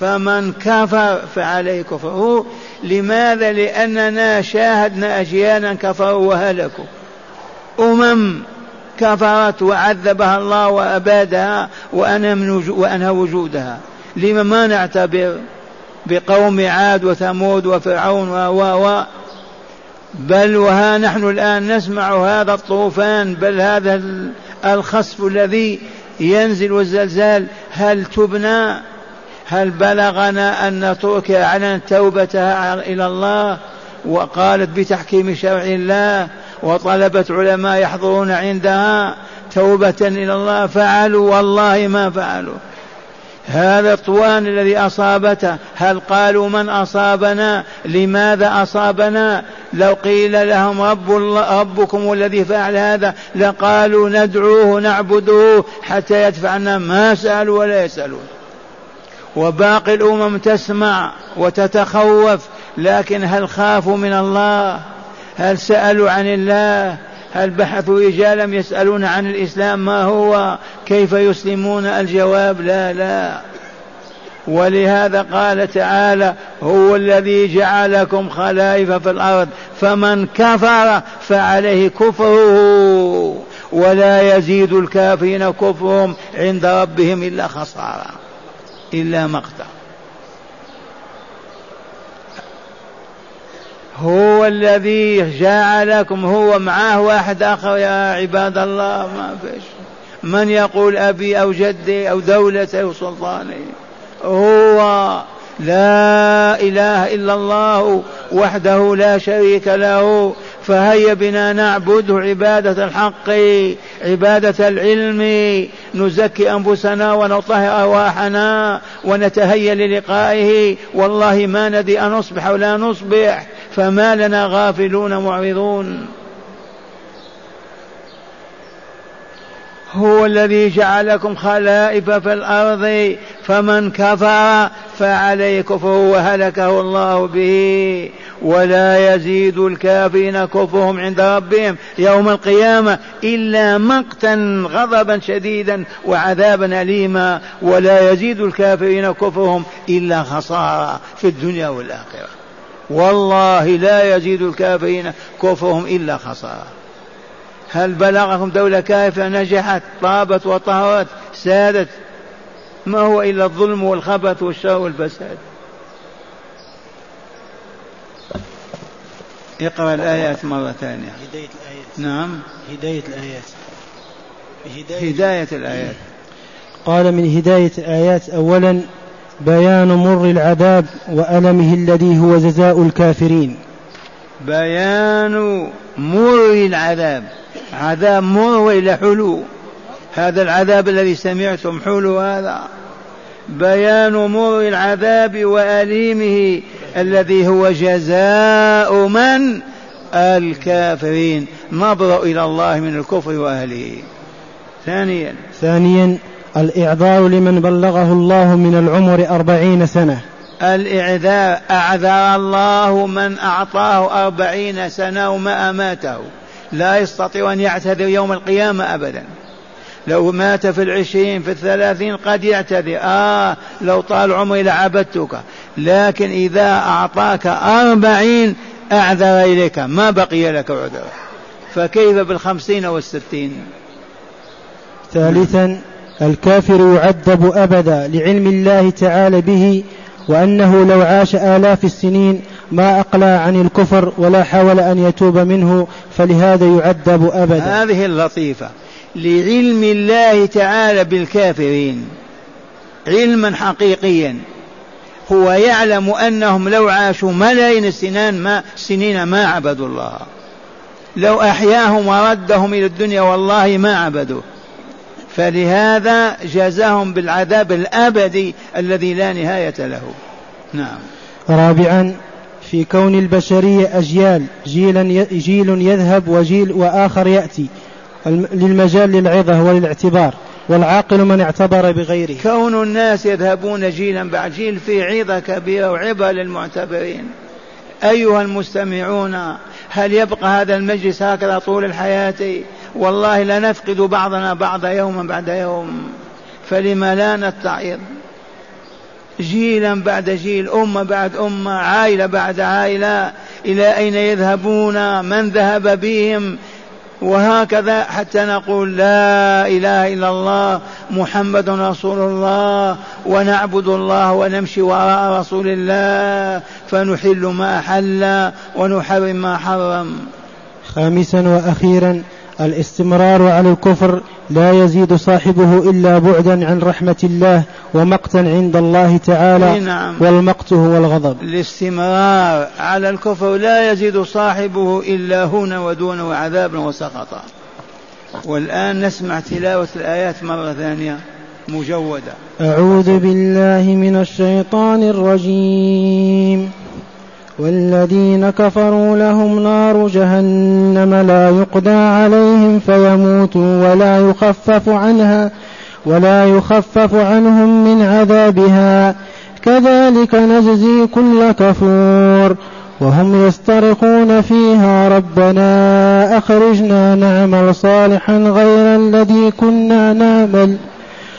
فمن 0.01 0.53
كفر 0.53 1.21
فعليه 1.35 1.83
كفره 1.83 2.47
لماذا؟ 2.83 3.53
لأننا 3.53 4.43
شاهدنا 4.43 5.21
أجيالا 5.21 5.75
كفروا 5.75 6.27
وهلكوا. 6.27 6.85
أمم 7.81 8.43
كفرت 9.01 9.63
وعذبها 9.63 10.39
الله 10.39 10.69
وأبادها 10.69 11.69
وأنهى 11.93 13.11
وجودها. 13.11 13.79
لما 14.17 14.43
ما 14.43 14.67
نعتبر 14.67 15.37
بقوم 16.07 16.67
عاد 16.67 17.05
وثمود 17.05 17.67
وفرعون 17.67 18.29
و 18.31 18.87
و 18.87 19.05
بل 20.15 20.57
وها 20.57 20.99
نحن 20.99 21.31
الآن 21.31 21.77
نسمع 21.77 22.17
هذا 22.17 22.55
الطوفان 22.55 23.35
بل 23.35 23.61
هذا 23.61 24.03
الخسف 24.65 25.25
الذي 25.25 25.81
ينزل 26.21 26.73
والزلزال. 26.73 27.47
هل 27.73 28.05
تبنى؟ 28.05 28.75
هل 29.47 29.71
بلغنا 29.71 30.69
أن 30.69 30.97
تركيا 31.03 31.45
أعلنت 31.45 31.89
توبتها 31.89 32.75
إلى 32.75 33.07
الله؟ 33.07 33.59
وقالت 34.05 34.79
بتحكيم 34.79 35.35
شرع 35.35 35.63
الله 35.63 36.29
وطلبت 36.63 37.31
علماء 37.31 37.81
يحضرون 37.81 38.31
عندها 38.31 39.17
توبة 39.55 39.95
إلى 40.01 40.35
الله. 40.35 40.67
فعلوا 40.67 41.37
والله 41.37 41.89
ما 41.89 42.11
فعلوا. 42.11 42.55
هذا 43.47 43.95
الطوان 43.95 44.47
الذي 44.47 44.79
أصابته. 44.79 45.57
هل 45.77 46.01
قالوا 46.01 46.49
من 46.49 46.69
أصابنا؟ 46.69 47.65
لماذا 47.85 48.63
أصابنا؟ 48.63 49.45
لو 49.73 49.95
قيل 50.05 50.49
لهم 50.49 50.81
رب 50.81 51.11
الله 51.11 51.61
ربكم 51.61 52.13
الذي 52.13 52.45
فعل 52.45 52.77
هذا 52.77 53.15
لقالوا 53.35 54.09
ندعوه 54.09 54.81
نعبده 54.81 55.65
حتى 55.83 56.23
يدفعنا 56.23 56.79
ما 56.79 57.15
سألوا 57.15 57.59
ولا 57.59 57.85
يسألون. 57.85 58.27
وباقي 59.37 59.95
الأمم 59.95 60.39
تسمع 60.39 61.13
وتتخوف 61.37 62.41
لكن 62.79 63.25
هل 63.25 63.49
خافوا 63.49 63.97
من 63.97 64.13
الله؟ 64.13 64.81
هل 65.39 65.59
سألوا 65.59 66.11
عن 66.11 66.27
الله؟ 66.27 66.97
هل 67.33 67.51
بحثوا 67.51 68.01
رجالا 68.01 68.57
يسألون 68.57 69.05
عن 69.05 69.27
الإسلام 69.27 69.85
ما 69.85 70.03
هو؟ 70.03 70.59
كيف 70.87 71.13
يسلمون 71.13 71.87
الجواب؟ 71.87 72.61
لا 72.61 72.93
لا. 72.93 73.41
ولهذا 74.49 75.23
قال 75.23 75.73
تعالى 75.73 76.35
هو 76.63 76.97
الذي 76.97 77.55
جعلكم 77.55 78.29
خلائف 78.29 78.93
في 78.93 79.11
الأرض 79.11 79.49
فمن 79.81 80.27
كفر 80.27 81.03
فعليه 81.21 81.89
كفره 81.89 83.43
ولا 83.73 84.37
يزيد 84.37 84.73
الكافرين 84.73 85.51
كفرهم 85.51 86.15
عند 86.35 86.67
ربهم 86.67 87.23
إلا 87.23 87.49
خسارة 87.49 88.11
إلا 88.95 89.27
مقتا 89.27 89.67
هو 94.03 94.47
الذي 94.47 95.39
جعلكم 95.39 96.25
هو 96.25 96.59
معاه 96.59 97.01
واحد 97.01 97.43
آخر 97.43 97.77
يا 97.77 98.13
عباد 98.13 98.59
الله 98.59 99.09
ما 99.17 99.37
فيش. 99.43 99.63
من 100.23 100.51
يقول 100.51 100.97
أبي 100.97 101.41
أو 101.41 101.53
جدي 101.53 102.11
أو 102.11 102.21
دولتي 102.21 102.83
أو 102.83 102.93
سلطاني؟ 102.93 103.65
هو. 104.25 105.21
لا 105.61 106.61
إله 106.61 107.15
إلا 107.15 107.35
الله 107.35 108.03
وحده 108.33 108.97
لا 108.97 109.19
شريك 109.19 109.69
له. 109.69 110.35
فهيا 110.67 111.15
بنا 111.15 111.53
نعبده 111.53 112.19
عبادة 112.19 112.85
الحق 112.85 113.31
عبادة 114.05 114.69
العلم. 114.69 115.23
نزكي 115.95 116.53
أنفسنا 116.53 117.13
ونطهر 117.13 117.83
أرواحنا 117.83 118.81
ونتهيأ 119.05 119.75
للقائه. 119.75 120.77
والله 120.95 121.47
ما 121.47 121.69
ندري 121.69 122.01
أن 122.01 122.11
نصبح 122.13 122.49
ولا 122.49 122.77
نصبح. 122.77 123.47
فما 123.79 124.15
لنا 124.17 124.47
غافلون 124.47 125.17
معرضون. 125.17 126.07
هو 129.93 130.27
الذي 130.27 130.69
جعلكم 130.69 131.37
خلائف 131.37 132.11
في 132.11 132.33
الأرض 132.33 133.17
فمن 133.45 133.91
كفر 133.91 134.71
فعليه 134.99 135.61
كفره 135.61 136.11
وهلكه 136.11 136.81
الله 136.81 137.27
به. 137.27 138.11
ولا 138.43 139.15
يزيد 139.15 139.59
الكافرين 139.59 140.45
كفرهم 140.45 141.01
عند 141.01 141.21
ربهم 141.21 141.77
يوم 141.99 142.29
القيامة 142.29 142.99
إلا 143.25 143.79
مقتا 143.79 144.65
غضبا 144.71 145.19
شديدا 145.19 145.85
وعذابا 146.05 146.83
أليما. 146.83 147.41
ولا 147.63 148.13
يزيد 148.13 148.41
الكافرين 148.41 149.13
كفرهم 149.13 149.65
إلا 149.89 150.23
خسارة 150.23 151.01
في 151.17 151.27
الدنيا 151.29 151.69
والآخرة. 151.69 152.38
والله 152.91 153.67
لا 153.67 154.17
يزيد 154.17 154.43
الكافرين 154.43 155.13
كفرهم 155.43 155.87
إلا 155.87 156.17
خسارة. 156.17 156.67
هل 157.71 157.93
بلغكم 157.93 158.51
دولة 158.51 158.81
كافرة 158.81 159.29
نجحت 159.29 159.83
طابت 160.03 160.47
وطهرت 160.47 161.07
سادت؟ 161.35 161.89
ما 162.87 162.99
هو 162.99 163.23
إلا 163.23 163.45
الظلم 163.45 163.85
والخبث 163.85 164.43
والشر 164.43 164.79
والفساد. 164.79 165.39
اقرأ 169.61 169.95
الآيات 169.95 170.45
مرة 170.45 170.73
ثانية. 170.81 171.09
هداية 171.09 171.49
الآيات. 171.63 171.99
نعم. 171.99 172.41
هداية 172.73 173.03
الآيات. 173.09 173.43
هداية, 174.77 175.11
هداية 175.11 175.49
الآيات. 175.53 175.97
قال 176.87 177.13
من 177.13 177.37
هداية 177.37 177.73
الآيات 177.79 178.29
أولا 178.29 178.81
بيان 179.41 179.89
مر 179.89 180.25
العذاب 180.25 180.85
وألمه 181.09 181.75
الذي 181.75 182.19
هو 182.19 182.39
جزاء 182.39 182.83
الكافرين. 182.83 183.57
بيان 184.47 185.67
مر 185.99 186.53
العذاب. 186.53 187.25
عذاب 187.73 188.23
مر 188.23 188.59
وإلى 188.59 188.97
حلو. 188.97 189.43
هذا 190.15 190.43
العذاب 190.43 190.89
الذي 190.89 191.15
سمعتم 191.15 191.81
حلو 191.81 192.19
هذا. 192.19 192.61
بيان 193.49 194.13
مر 194.13 194.61
العذاب 194.61 195.45
وأليمه 195.45 196.63
الذي 196.97 197.47
هو 197.47 197.71
جزاء 197.71 199.09
من؟ 199.09 199.61
الكافرين. 200.15 201.47
نظر 201.73 202.23
إلى 202.23 202.45
الله 202.45 202.81
من 202.81 202.99
الكفر 202.99 203.33
وأهله. 203.33 203.93
ثانيا. 204.87 205.35
ثانيا 205.61 206.19
الإعذار 206.57 207.29
لمن 207.29 207.61
بلغه 207.61 208.13
الله 208.13 208.57
من 208.57 208.79
العمر 208.79 209.37
أربعين 209.37 209.87
سنة. 209.87 210.21
الإعذار 210.63 211.61
أعذر 211.71 212.37
الله 212.37 213.07
من 213.07 213.39
أعطاه 213.39 214.27
أربعين 214.27 214.89
سنة 214.89 215.31
وما 215.31 215.71
أماته. 215.71 216.19
لا 216.73 216.99
يستطيع 216.99 217.53
أن 217.53 217.61
يعتذر 217.61 218.09
يوم 218.09 218.33
القيامة 218.33 218.95
أبدا. 218.95 219.25
لو 220.07 220.33
مات 220.33 220.67
في 220.67 220.83
العشرين 220.83 221.43
في 221.43 221.51
الثلاثين 221.51 222.17
قد 222.17 222.45
يعتذر. 222.45 222.99
آه 223.03 223.57
لو 223.81 224.01
طال 224.01 224.33
عمري 224.33 224.63
لعبدتك. 224.63 225.41
لكن 225.79 226.31
إذا 226.31 226.71
أعطاك 226.71 227.47
أربعين 227.47 228.57
أعذر 228.93 229.41
إليك. 229.41 229.79
ما 229.79 230.11
بقي 230.11 230.53
لك 230.53 230.71
عذر. 230.71 231.05
فكيف 231.75 232.17
بالخمسين 232.17 232.87
والستين؟ 232.87 233.65
ثالثا 235.13 235.81
الكافر 236.23 236.95
يعذب 236.95 237.53
أبدا 237.55 238.11
لعلم 238.13 238.47
الله 238.47 238.91
تعالى 238.91 239.41
به 239.41 239.85
وأنه 240.29 240.85
لو 240.85 241.03
عاش 241.03 241.35
آلاف 241.35 241.85
السنين 241.85 242.41
ما 242.73 243.01
أقلع 243.01 243.27
عن 243.27 243.61
الكفر 243.61 244.13
ولا 244.19 244.45
حاول 244.45 244.81
أن 244.81 244.99
يتوب 244.99 245.39
منه 245.39 245.87
فلهذا 246.19 246.67
يعذب 246.67 247.31
أبدا. 247.33 247.83
هذه 247.83 248.05
اللطيفة. 248.05 248.71
لعلم 249.17 249.85
الله 249.85 250.47
تعالى 250.47 251.05
بالكافرين 251.05 252.09
علما 253.07 253.57
حقيقيا. 253.57 254.37
هو 255.33 255.53
يعلم 255.53 256.11
أنهم 256.11 256.69
لو 256.69 256.89
عاشوا 256.89 257.33
ملايين 257.33 257.85
السنين 257.85 258.35
ما 258.35 258.63
سنين 258.77 259.23
ما 259.23 259.47
عبدوا 259.47 259.87
الله. 259.87 260.19
لو 261.17 261.41
أحياهم 261.41 262.07
وردهم 262.09 262.75
إلى 262.75 262.87
الدنيا 262.87 263.21
والله 263.21 263.79
ما 263.79 263.99
عبدوه. 263.99 264.43
فلهذا 265.39 266.37
جزاهم 266.45 267.13
بالعذاب 267.13 267.73
الأبدي 267.73 268.55
الذي 268.77 269.15
لا 269.15 269.33
نهاية 269.33 269.75
له. 269.79 270.03
نعم. 270.75 270.99
رابعا 271.51 272.17
في 272.71 272.85
كون 272.85 273.19
البشرية 273.19 273.99
أجيال 273.99 274.45
جيلا 274.67 275.27
جيل 275.33 275.69
يذهب 275.69 276.29
وجيل 276.29 276.73
وآخر 276.73 277.27
يأتي 277.27 277.67
للمجال 278.27 279.13
للعظة 279.13 279.63
وللاعتبار 279.63 280.35
والعاقل 280.69 281.25
من 281.25 281.41
اعتبر 281.41 281.93
بغيره. 281.93 282.37
كون 282.43 282.83
الناس 282.83 283.27
يذهبون 283.27 283.91
جيلا 283.91 284.31
بعد 284.31 284.53
جيل 284.53 284.79
في 284.87 285.03
عظة 285.03 285.39
كبيرة 285.39 285.93
وعبرة 285.93 286.31
للمعتبرين. 286.31 287.25
أيها 288.05 288.43
المستمعون 288.43 289.57
هل 289.89 290.13
يبقى 290.13 290.61
هذا 290.61 290.77
المجلس 290.77 291.23
هكذا 291.23 291.59
طول 291.59 291.85
الحياة؟ 291.85 292.35
والله 292.95 293.43
لنفقد 293.43 293.97
بعضنا 293.97 294.55
بعض 294.55 294.85
يوما 294.85 295.23
بعد 295.23 295.49
يوم 295.49 296.11
فلما 296.71 297.15
لا 297.15 297.37
نتعظ؟ 297.37 297.99
جيلا 299.41 299.95
بعد 299.95 300.31
جيل 300.31 300.69
أمة 300.69 301.03
بعد 301.03 301.37
أمة 301.37 301.71
عائلة 301.71 302.27
بعد 302.27 302.61
عائلة 302.61 303.33
إلى 303.67 303.97
أين 303.97 304.15
يذهبون؟ 304.15 305.25
من 305.25 305.51
ذهب 305.51 306.01
بهم؟ 306.01 306.59
وهكذا 307.23 308.05
حتى 308.05 308.45
نقول 308.45 308.97
لا 308.97 309.67
إله 309.67 310.15
إلا 310.15 310.29
الله 310.31 310.81
محمد 311.11 311.69
رسول 311.69 312.19
الله 312.19 312.97
ونعبد 313.27 313.89
الله 313.89 314.33
ونمشي 314.33 314.83
وراء 314.83 315.41
رسول 315.41 315.67
الله 315.69 316.63
فنحل 316.91 317.47
ما 317.47 317.79
احل 317.79 318.53
ونحرم 318.77 319.37
ما 319.37 319.57
حرم. 319.57 320.19
خامسا 320.95 321.41
وأخيرا 321.41 322.23
الاستمرار 322.61 323.43
على 323.43 323.71
الكفر 323.71 324.23
لا 324.51 324.73
يزيد 324.85 325.15
صاحبه 325.15 325.91
إلا 325.91 326.19
بعدا 326.19 326.67
عن 326.69 326.79
رحمة 326.79 327.17
الله 327.25 327.63
ومقتا 327.95 328.39
عند 328.39 328.77
الله 328.77 329.17
تعالى 329.17 329.81
نعم. 329.81 330.15
والمقت 330.21 330.73
هو 330.73 330.97
الغضب. 330.97 331.37
الاستمرار 331.43 332.69
على 332.81 333.11
الكفر 333.11 333.57
لا 333.57 333.93
يزيد 333.93 334.23
صاحبه 334.23 335.01
إلا 335.01 335.45
هنا 335.45 335.81
ودون 335.81 336.21
وعذابا 336.21 336.79
وسخطا 336.79 337.43
والآن 338.45 339.07
نسمع 339.07 339.41
تلاوة 339.41 339.89
الآيات 339.97 340.43
مرة 340.43 340.73
ثانية 340.73 341.17
مجودة. 341.69 342.33
أعوذ 342.61 343.19
بالله 343.19 343.95
من 343.95 344.17
الشيطان 344.17 345.03
الرجيم. 345.03 346.71
والذين 347.59 348.51
كفروا 348.51 349.17
لهم 349.17 349.63
نار 349.63 350.09
جهنم 350.09 351.15
لا 351.15 351.51
يقضى 351.51 351.91
عليهم 351.91 352.79
فيموتوا 352.79 353.91
ولا 353.91 354.31
يخفف 354.31 354.89
عنها 354.89 355.51
ولا 356.07 356.45
يخفف 356.45 357.15
عنهم 357.15 357.85
من 357.85 358.03
عذابها. 358.03 359.15
كذلك 359.63 360.35
نجزي 360.35 361.07
كل 361.15 361.51
كفور 361.51 362.57
وهم 363.01 363.47
يسترخون 363.47 364.41
فيها. 364.41 365.09
ربنا 365.09 366.39
أخرجنا 366.39 367.15
نعمل 367.15 367.75
صالحا 367.75 368.39
غير 368.39 368.97
الذي 368.97 369.51
كنا 369.51 370.13
نعمل. 370.13 370.77